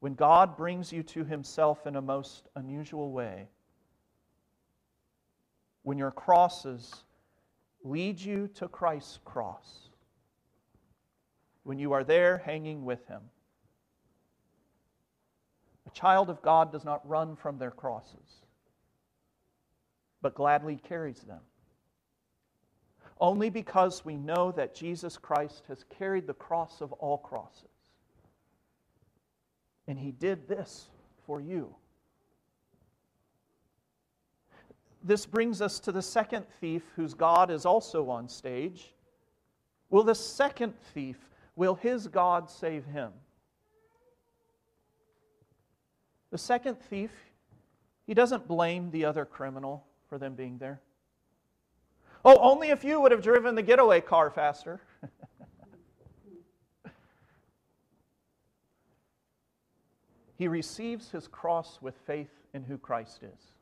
When 0.00 0.14
God 0.14 0.56
brings 0.56 0.92
you 0.92 1.02
to 1.04 1.24
Himself 1.24 1.86
in 1.86 1.96
a 1.96 2.02
most 2.02 2.48
unusual 2.56 3.12
way, 3.12 3.48
when 5.82 5.98
your 5.98 6.10
crosses 6.10 7.04
lead 7.82 8.18
you 8.18 8.48
to 8.54 8.68
Christ's 8.68 9.18
cross, 9.24 9.88
when 11.64 11.78
you 11.78 11.92
are 11.92 12.04
there 12.04 12.38
hanging 12.38 12.84
with 12.84 13.06
Him. 13.06 13.22
A 15.86 15.90
child 15.90 16.30
of 16.30 16.40
God 16.42 16.72
does 16.72 16.84
not 16.84 17.06
run 17.08 17.36
from 17.36 17.58
their 17.58 17.70
crosses, 17.70 18.43
but 20.24 20.34
gladly 20.34 20.76
carries 20.76 21.20
them. 21.20 21.42
Only 23.20 23.50
because 23.50 24.06
we 24.06 24.16
know 24.16 24.52
that 24.52 24.74
Jesus 24.74 25.18
Christ 25.18 25.64
has 25.68 25.84
carried 25.98 26.26
the 26.26 26.32
cross 26.32 26.80
of 26.80 26.94
all 26.94 27.18
crosses. 27.18 27.68
And 29.86 29.98
he 29.98 30.12
did 30.12 30.48
this 30.48 30.86
for 31.26 31.42
you. 31.42 31.74
This 35.02 35.26
brings 35.26 35.60
us 35.60 35.78
to 35.80 35.92
the 35.92 36.00
second 36.00 36.46
thief 36.58 36.84
whose 36.96 37.12
God 37.12 37.50
is 37.50 37.66
also 37.66 38.08
on 38.08 38.26
stage. 38.26 38.94
Will 39.90 40.04
the 40.04 40.14
second 40.14 40.72
thief, 40.94 41.18
will 41.54 41.74
his 41.74 42.08
God 42.08 42.48
save 42.48 42.86
him? 42.86 43.12
The 46.30 46.38
second 46.38 46.80
thief, 46.80 47.10
he 48.06 48.14
doesn't 48.14 48.48
blame 48.48 48.90
the 48.90 49.04
other 49.04 49.26
criminal 49.26 49.84
for 50.14 50.18
them 50.18 50.34
being 50.36 50.58
there. 50.58 50.80
Oh, 52.24 52.38
only 52.38 52.68
if 52.68 52.84
you 52.84 53.00
would 53.00 53.10
have 53.10 53.20
driven 53.20 53.56
the 53.56 53.62
getaway 53.62 54.00
car 54.00 54.30
faster. 54.30 54.80
he 60.38 60.46
receives 60.46 61.10
his 61.10 61.26
cross 61.26 61.80
with 61.82 61.96
faith 62.06 62.30
in 62.52 62.62
who 62.62 62.78
Christ 62.78 63.24
is. 63.24 63.54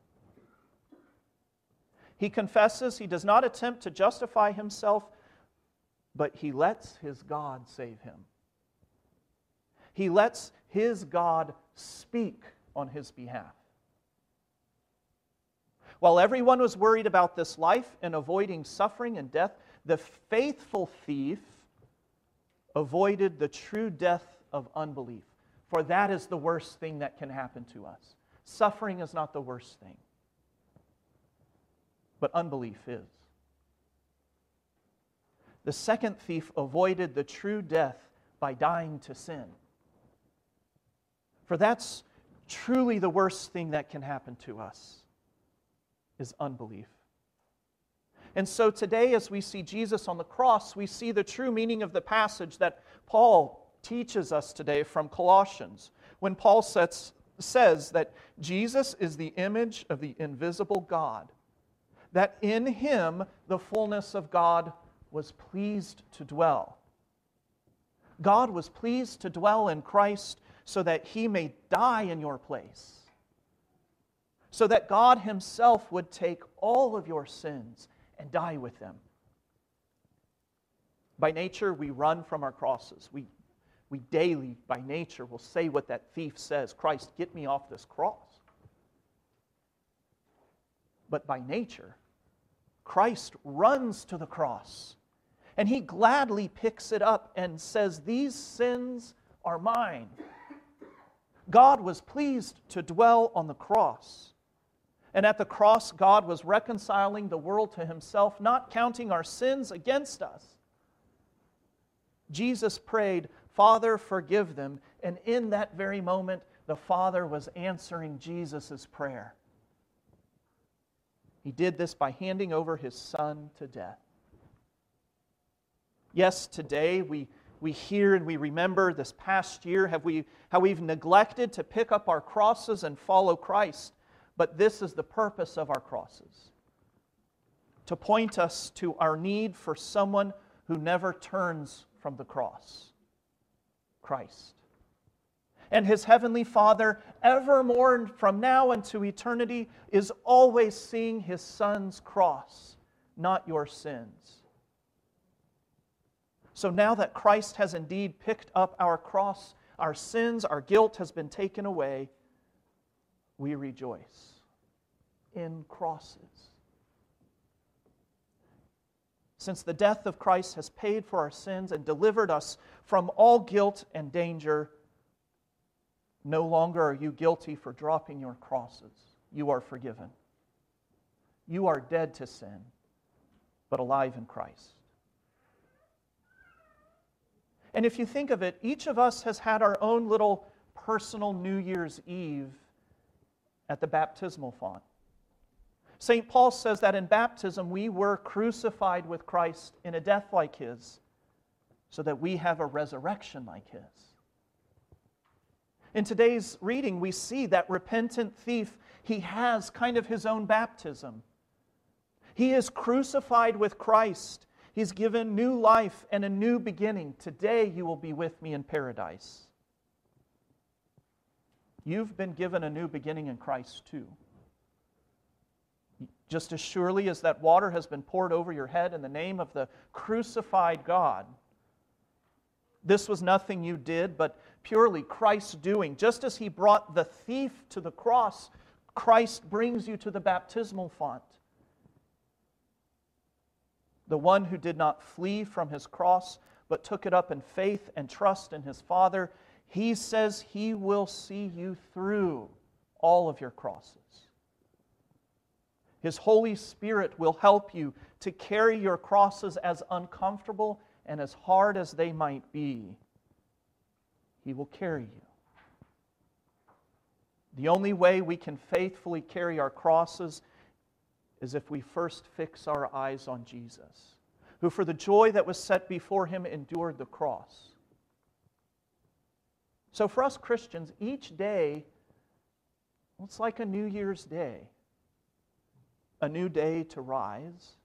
He 2.17 2.29
confesses 2.29 2.99
he 2.99 3.07
does 3.07 3.25
not 3.25 3.43
attempt 3.43 3.81
to 3.81 3.89
justify 3.89 4.51
himself, 4.51 5.09
but 6.15 6.35
he 6.35 6.51
lets 6.51 6.97
his 6.97 7.23
God 7.23 7.67
save 7.67 7.99
him. 8.01 8.25
He 9.91 10.07
lets 10.07 10.51
his 10.67 11.03
God 11.03 11.55
speak 11.73 12.43
on 12.75 12.89
his 12.89 13.09
behalf. 13.09 13.55
While 16.03 16.19
everyone 16.19 16.59
was 16.59 16.75
worried 16.75 17.07
about 17.07 17.37
this 17.37 17.57
life 17.57 17.95
and 18.01 18.13
avoiding 18.13 18.65
suffering 18.65 19.17
and 19.17 19.31
death, 19.31 19.53
the 19.85 19.95
faithful 19.95 20.87
thief 21.05 21.39
avoided 22.75 23.39
the 23.39 23.47
true 23.47 23.89
death 23.89 24.25
of 24.51 24.67
unbelief. 24.75 25.23
For 25.69 25.81
that 25.83 26.11
is 26.11 26.25
the 26.25 26.35
worst 26.35 26.77
thing 26.81 26.99
that 26.99 27.17
can 27.17 27.29
happen 27.29 27.63
to 27.71 27.85
us. 27.85 28.15
Suffering 28.43 28.99
is 28.99 29.13
not 29.13 29.31
the 29.31 29.39
worst 29.39 29.79
thing, 29.79 29.95
but 32.19 32.31
unbelief 32.33 32.85
is. 32.85 33.07
The 35.63 35.71
second 35.71 36.19
thief 36.19 36.51
avoided 36.57 37.15
the 37.15 37.23
true 37.23 37.61
death 37.61 38.09
by 38.41 38.51
dying 38.51 38.99
to 39.05 39.15
sin. 39.15 39.45
For 41.45 41.55
that's 41.55 42.03
truly 42.49 42.99
the 42.99 43.09
worst 43.09 43.53
thing 43.53 43.71
that 43.71 43.89
can 43.89 44.01
happen 44.01 44.35
to 44.47 44.59
us 44.59 45.02
is 46.19 46.33
unbelief. 46.39 46.87
And 48.35 48.47
so 48.49 48.71
today, 48.71 49.13
as 49.13 49.29
we 49.29 49.41
see 49.41 49.61
Jesus 49.61 50.07
on 50.07 50.17
the 50.17 50.23
cross, 50.23 50.75
we 50.75 50.87
see 50.87 51.11
the 51.11 51.23
true 51.23 51.51
meaning 51.51 51.83
of 51.83 51.93
the 51.93 52.01
passage 52.01 52.57
that 52.57 52.83
Paul 53.05 53.63
teaches 53.83 54.31
us 54.31 54.53
today 54.53 54.83
from 54.83 55.09
Colossians, 55.09 55.91
when 56.19 56.35
Paul 56.35 56.61
sets, 56.61 57.13
says 57.37 57.91
that 57.91 58.13
Jesus 58.39 58.95
is 58.99 59.17
the 59.17 59.33
image 59.37 59.85
of 59.89 59.99
the 59.99 60.15
invisible 60.17 60.85
God, 60.89 61.31
that 62.13 62.37
in 62.41 62.65
him 62.65 63.23
the 63.47 63.59
fullness 63.59 64.15
of 64.15 64.31
God 64.31 64.71
was 65.11 65.31
pleased 65.33 66.01
to 66.13 66.23
dwell. 66.23 66.77
God 68.21 68.49
was 68.49 68.69
pleased 68.69 69.21
to 69.21 69.29
dwell 69.29 69.67
in 69.67 69.81
Christ 69.81 70.39
so 70.65 70.81
that 70.83 71.05
he 71.05 71.27
may 71.27 71.53
die 71.69 72.03
in 72.03 72.21
your 72.21 72.37
place 72.37 73.02
so 74.53 74.67
that 74.67 74.87
God 74.87 75.17
Himself 75.17 75.91
would 75.91 76.11
take 76.11 76.43
all 76.57 76.95
of 76.95 77.07
your 77.07 77.25
sins 77.25 77.87
and 78.19 78.31
die 78.31 78.57
with 78.57 78.77
them. 78.77 78.93
By 81.17 81.31
nature, 81.31 81.73
we 81.73 81.89
run 81.89 82.23
from 82.23 82.43
our 82.43 82.51
crosses. 82.51 83.09
We, 83.11 83.25
we 83.89 83.97
daily, 84.11 84.55
by 84.67 84.83
nature, 84.85 85.25
will 85.25 85.39
say 85.39 85.69
what 85.69 85.87
that 85.87 86.13
thief 86.13 86.37
says 86.37 86.71
Christ, 86.71 87.13
get 87.17 87.33
me 87.33 87.47
off 87.47 87.67
this 87.67 87.83
cross. 87.83 88.41
But 91.09 91.25
by 91.25 91.39
nature, 91.39 91.97
Christ 92.83 93.33
runs 93.43 94.05
to 94.05 94.19
the 94.19 94.27
cross 94.27 94.97
and 95.57 95.67
he 95.67 95.79
gladly 95.79 96.47
picks 96.47 96.91
it 96.91 97.01
up 97.01 97.31
and 97.35 97.59
says, 97.59 98.01
These 98.01 98.35
sins 98.35 99.15
are 99.43 99.57
mine. 99.57 100.09
God 101.49 101.81
was 101.81 102.01
pleased 102.01 102.59
to 102.69 102.83
dwell 102.83 103.31
on 103.33 103.47
the 103.47 103.55
cross. 103.55 104.32
And 105.13 105.25
at 105.25 105.37
the 105.37 105.45
cross, 105.45 105.91
God 105.91 106.27
was 106.27 106.43
reconciling 106.43 107.29
the 107.29 107.37
world 107.37 107.73
to 107.73 107.85
himself, 107.85 108.41
not 108.41 108.71
counting 108.71 109.11
our 109.11 109.23
sins 109.23 109.71
against 109.71 110.21
us. 110.21 110.43
Jesus 112.31 112.79
prayed, 112.79 113.29
Father, 113.53 113.97
forgive 113.97 114.55
them. 114.55 114.79
And 115.03 115.19
in 115.25 115.51
that 115.51 115.77
very 115.77 116.01
moment, 116.01 116.41
the 116.65 116.75
Father 116.75 117.27
was 117.27 117.47
answering 117.55 118.17
Jesus' 118.17 118.87
prayer. 118.91 119.35
He 121.43 121.51
did 121.51 121.77
this 121.77 121.93
by 121.93 122.11
handing 122.11 122.53
over 122.53 122.77
his 122.77 122.95
Son 122.95 123.49
to 123.59 123.67
death. 123.67 123.99
Yes, 126.13 126.47
today 126.47 127.01
we, 127.01 127.27
we 127.59 127.71
hear 127.71 128.15
and 128.15 128.25
we 128.25 128.37
remember 128.37 128.93
this 128.93 129.13
past 129.17 129.65
year 129.65 129.87
have 129.87 130.05
we, 130.05 130.25
how 130.49 130.59
we've 130.59 130.81
neglected 130.81 131.51
to 131.53 131.63
pick 131.63 131.91
up 131.91 132.07
our 132.07 132.21
crosses 132.21 132.83
and 132.83 132.97
follow 132.97 133.35
Christ. 133.35 133.93
But 134.35 134.57
this 134.57 134.81
is 134.81 134.93
the 134.93 135.03
purpose 135.03 135.57
of 135.57 135.69
our 135.69 135.79
crosses 135.79 136.51
to 137.85 137.95
point 137.95 138.39
us 138.39 138.69
to 138.71 138.95
our 138.95 139.17
need 139.17 139.55
for 139.55 139.75
someone 139.75 140.33
who 140.67 140.77
never 140.77 141.13
turns 141.13 141.85
from 141.99 142.15
the 142.15 142.25
cross 142.25 142.93
Christ. 144.01 144.55
And 145.71 145.87
his 145.87 146.03
heavenly 146.03 146.43
Father, 146.43 147.01
evermore 147.23 148.07
from 148.07 148.39
now 148.39 148.71
unto 148.71 149.03
eternity, 149.03 149.69
is 149.91 150.11
always 150.23 150.75
seeing 150.75 151.19
his 151.19 151.41
Son's 151.41 151.99
cross, 151.99 152.77
not 153.17 153.47
your 153.47 153.65
sins. 153.65 154.43
So 156.53 156.69
now 156.69 156.93
that 156.95 157.13
Christ 157.13 157.55
has 157.55 157.73
indeed 157.73 158.19
picked 158.19 158.51
up 158.53 158.75
our 158.79 158.97
cross, 158.97 159.55
our 159.79 159.93
sins, 159.93 160.45
our 160.45 160.61
guilt 160.61 160.97
has 160.97 161.11
been 161.11 161.29
taken 161.29 161.65
away 161.65 162.09
we 163.43 163.55
rejoice 163.55 164.39
in 165.35 165.65
crosses. 165.67 166.49
Since 169.37 169.63
the 169.63 169.73
death 169.73 170.05
of 170.05 170.17
Christ 170.17 170.55
has 170.55 170.69
paid 170.69 171.05
for 171.05 171.19
our 171.19 171.29
sins 171.29 171.73
and 171.73 171.83
delivered 171.83 172.31
us 172.31 172.57
from 172.85 173.11
all 173.17 173.39
guilt 173.39 173.83
and 173.93 174.13
danger, 174.13 174.71
no 176.23 176.45
longer 176.45 176.81
are 176.81 176.93
you 176.93 177.11
guilty 177.11 177.53
for 177.55 177.73
dropping 177.73 178.21
your 178.21 178.35
crosses. 178.35 179.17
You 179.33 179.49
are 179.49 179.59
forgiven. 179.59 180.09
You 181.45 181.67
are 181.67 181.81
dead 181.81 182.13
to 182.15 182.27
sin, 182.27 182.61
but 183.69 183.81
alive 183.81 184.13
in 184.17 184.25
Christ. 184.25 184.75
And 187.73 187.85
if 187.85 187.99
you 187.99 188.05
think 188.05 188.29
of 188.29 188.41
it, 188.41 188.57
each 188.61 188.87
of 188.87 188.97
us 188.97 189.23
has 189.23 189.39
had 189.39 189.61
our 189.61 189.77
own 189.81 190.07
little 190.07 190.47
personal 190.73 191.33
New 191.33 191.57
Year's 191.57 191.99
Eve 192.07 192.53
at 193.73 193.81
the 193.81 193.87
baptismal 193.87 194.51
font. 194.51 194.83
St. 195.97 196.29
Paul 196.29 196.51
says 196.51 196.79
that 196.81 196.93
in 196.93 197.07
baptism 197.07 197.71
we 197.71 197.89
were 197.89 198.17
crucified 198.17 199.07
with 199.07 199.25
Christ 199.25 199.79
in 199.83 199.95
a 199.95 199.99
death 199.99 200.31
like 200.31 200.55
his, 200.55 200.99
so 201.89 202.03
that 202.03 202.21
we 202.21 202.37
have 202.37 202.59
a 202.59 202.67
resurrection 202.67 203.45
like 203.47 203.67
his. 203.71 203.81
In 205.95 206.03
today's 206.03 206.59
reading, 206.61 206.99
we 206.99 207.11
see 207.11 207.47
that 207.47 207.67
repentant 207.67 208.37
thief, 208.37 208.77
he 209.01 209.21
has 209.21 209.71
kind 209.71 209.97
of 209.97 210.05
his 210.05 210.27
own 210.27 210.45
baptism. 210.45 211.23
He 212.35 212.53
is 212.53 212.69
crucified 212.69 213.55
with 213.55 213.79
Christ. 213.79 214.45
He's 214.75 214.91
given 214.91 215.33
new 215.33 215.59
life 215.59 216.05
and 216.11 216.23
a 216.23 216.29
new 216.29 216.59
beginning. 216.59 217.15
Today 217.17 217.65
you 217.65 217.87
will 217.87 217.95
be 217.95 218.13
with 218.13 218.39
me 218.39 218.53
in 218.53 218.63
paradise. 218.63 219.47
You've 221.85 222.15
been 222.15 222.33
given 222.33 222.63
a 222.63 222.69
new 222.69 222.87
beginning 222.87 223.27
in 223.27 223.37
Christ 223.37 223.85
too. 223.89 224.07
Just 226.29 226.53
as 226.53 226.59
surely 226.59 227.09
as 227.09 227.21
that 227.21 227.41
water 227.41 227.69
has 227.71 227.85
been 227.85 228.01
poured 228.01 228.31
over 228.31 228.51
your 228.51 228.67
head 228.67 228.93
in 228.93 229.01
the 229.01 229.09
name 229.09 229.39
of 229.39 229.51
the 229.53 229.67
crucified 229.91 230.83
God, 230.85 231.25
this 232.83 233.07
was 233.07 233.21
nothing 233.21 233.63
you 233.63 233.77
did, 233.77 234.17
but 234.17 234.39
purely 234.63 235.03
Christ's 235.03 235.55
doing. 235.55 235.95
Just 235.95 236.23
as 236.23 236.37
he 236.37 236.49
brought 236.49 236.95
the 236.95 237.05
thief 237.05 237.51
to 237.69 237.81
the 237.81 237.91
cross, 237.91 238.49
Christ 238.95 239.49
brings 239.49 239.87
you 239.87 239.97
to 239.97 240.11
the 240.11 240.19
baptismal 240.19 240.89
font. 240.89 241.23
The 244.07 244.17
one 244.17 244.45
who 244.45 244.57
did 244.57 244.77
not 244.77 245.01
flee 245.01 245.43
from 245.43 245.69
his 245.69 245.87
cross, 245.87 246.39
but 246.67 246.83
took 246.83 247.05
it 247.05 247.13
up 247.13 247.31
in 247.31 247.41
faith 247.41 247.89
and 247.95 248.09
trust 248.09 248.53
in 248.53 248.61
his 248.63 248.81
Father 248.81 249.31
he 249.73 249.95
says 249.95 250.39
He 250.39 250.75
will 250.75 251.07
see 251.07 251.51
you 251.55 251.75
through 251.93 252.47
all 252.99 253.27
of 253.27 253.41
your 253.41 253.49
crosses. 253.49 253.97
His 255.99 256.15
Holy 256.15 256.53
Spirit 256.53 257.17
will 257.17 257.33
help 257.41 257.73
you 257.73 257.91
to 258.19 258.31
carry 258.31 258.77
your 258.77 258.97
crosses 258.97 259.57
as 259.57 259.81
uncomfortable 259.89 260.79
and 261.07 261.19
as 261.19 261.33
hard 261.33 261.75
as 261.75 261.91
they 261.91 262.11
might 262.11 262.43
be. 262.53 262.95
He 264.43 264.53
will 264.53 264.67
carry 264.67 265.03
you. 265.03 265.21
The 267.57 267.69
only 267.69 267.93
way 267.93 268.21
we 268.21 268.37
can 268.37 268.57
faithfully 268.57 269.21
carry 269.21 269.59
our 269.59 269.71
crosses 269.71 270.43
is 271.41 271.55
if 271.55 271.71
we 271.71 271.81
first 271.81 272.27
fix 272.37 272.67
our 272.67 272.93
eyes 272.93 273.27
on 273.27 273.43
Jesus, 273.43 274.17
who 274.61 274.69
for 274.69 274.85
the 274.85 274.93
joy 274.93 275.31
that 275.31 275.47
was 275.47 275.57
set 275.57 275.89
before 275.89 276.27
him 276.27 276.45
endured 276.45 276.99
the 276.99 277.05
cross 277.07 277.72
so, 279.93 280.07
for 280.07 280.23
us 280.23 280.37
Christians, 280.37 280.91
each 280.99 281.37
day 281.37 281.85
It's 283.23 283.39
like 283.39 283.59
a 283.59 283.65
New 283.65 283.85
Year's 283.85 284.25
Day, 284.25 284.67
a 286.19 286.27
new 286.27 286.49
day 286.49 286.83
to 286.83 287.01
rise, 287.01 287.77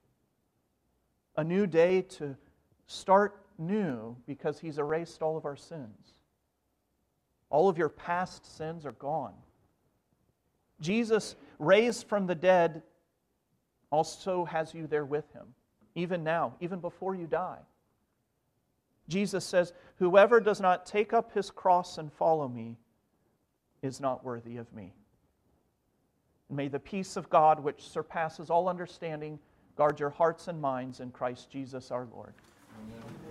a 1.36 1.44
new 1.44 1.66
day 1.66 2.02
to 2.02 2.34
start 2.86 3.44
new 3.58 4.16
because 4.26 4.58
He's 4.58 4.78
erased 4.78 5.22
all 5.22 5.36
of 5.36 5.44
our 5.44 5.54
sins. 5.54 6.14
All 7.50 7.68
of 7.68 7.78
your 7.78 7.88
past 7.88 8.56
sins 8.56 8.84
are 8.86 8.92
gone. 8.92 9.34
Jesus, 10.80 11.36
raised 11.58 12.08
from 12.08 12.26
the 12.26 12.34
dead, 12.34 12.82
also 13.90 14.44
has 14.44 14.74
you 14.74 14.86
there 14.86 15.04
with 15.04 15.30
Him, 15.32 15.54
even 15.94 16.24
now, 16.24 16.54
even 16.60 16.80
before 16.80 17.14
you 17.14 17.26
die. 17.26 17.60
Jesus 19.08 19.44
says, 19.44 19.72
Whoever 19.96 20.40
does 20.40 20.60
not 20.60 20.86
take 20.86 21.12
up 21.12 21.32
his 21.32 21.50
cross 21.50 21.98
and 21.98 22.12
follow 22.12 22.48
me 22.48 22.76
is 23.82 24.00
not 24.00 24.24
worthy 24.24 24.56
of 24.56 24.72
me. 24.72 24.92
May 26.50 26.68
the 26.68 26.78
peace 26.78 27.16
of 27.16 27.28
God, 27.28 27.60
which 27.60 27.88
surpasses 27.88 28.50
all 28.50 28.68
understanding, 28.68 29.38
guard 29.76 30.00
your 30.00 30.10
hearts 30.10 30.48
and 30.48 30.60
minds 30.60 31.00
in 31.00 31.10
Christ 31.10 31.50
Jesus 31.50 31.90
our 31.90 32.06
Lord. 32.12 32.32
Amen. 32.80 33.27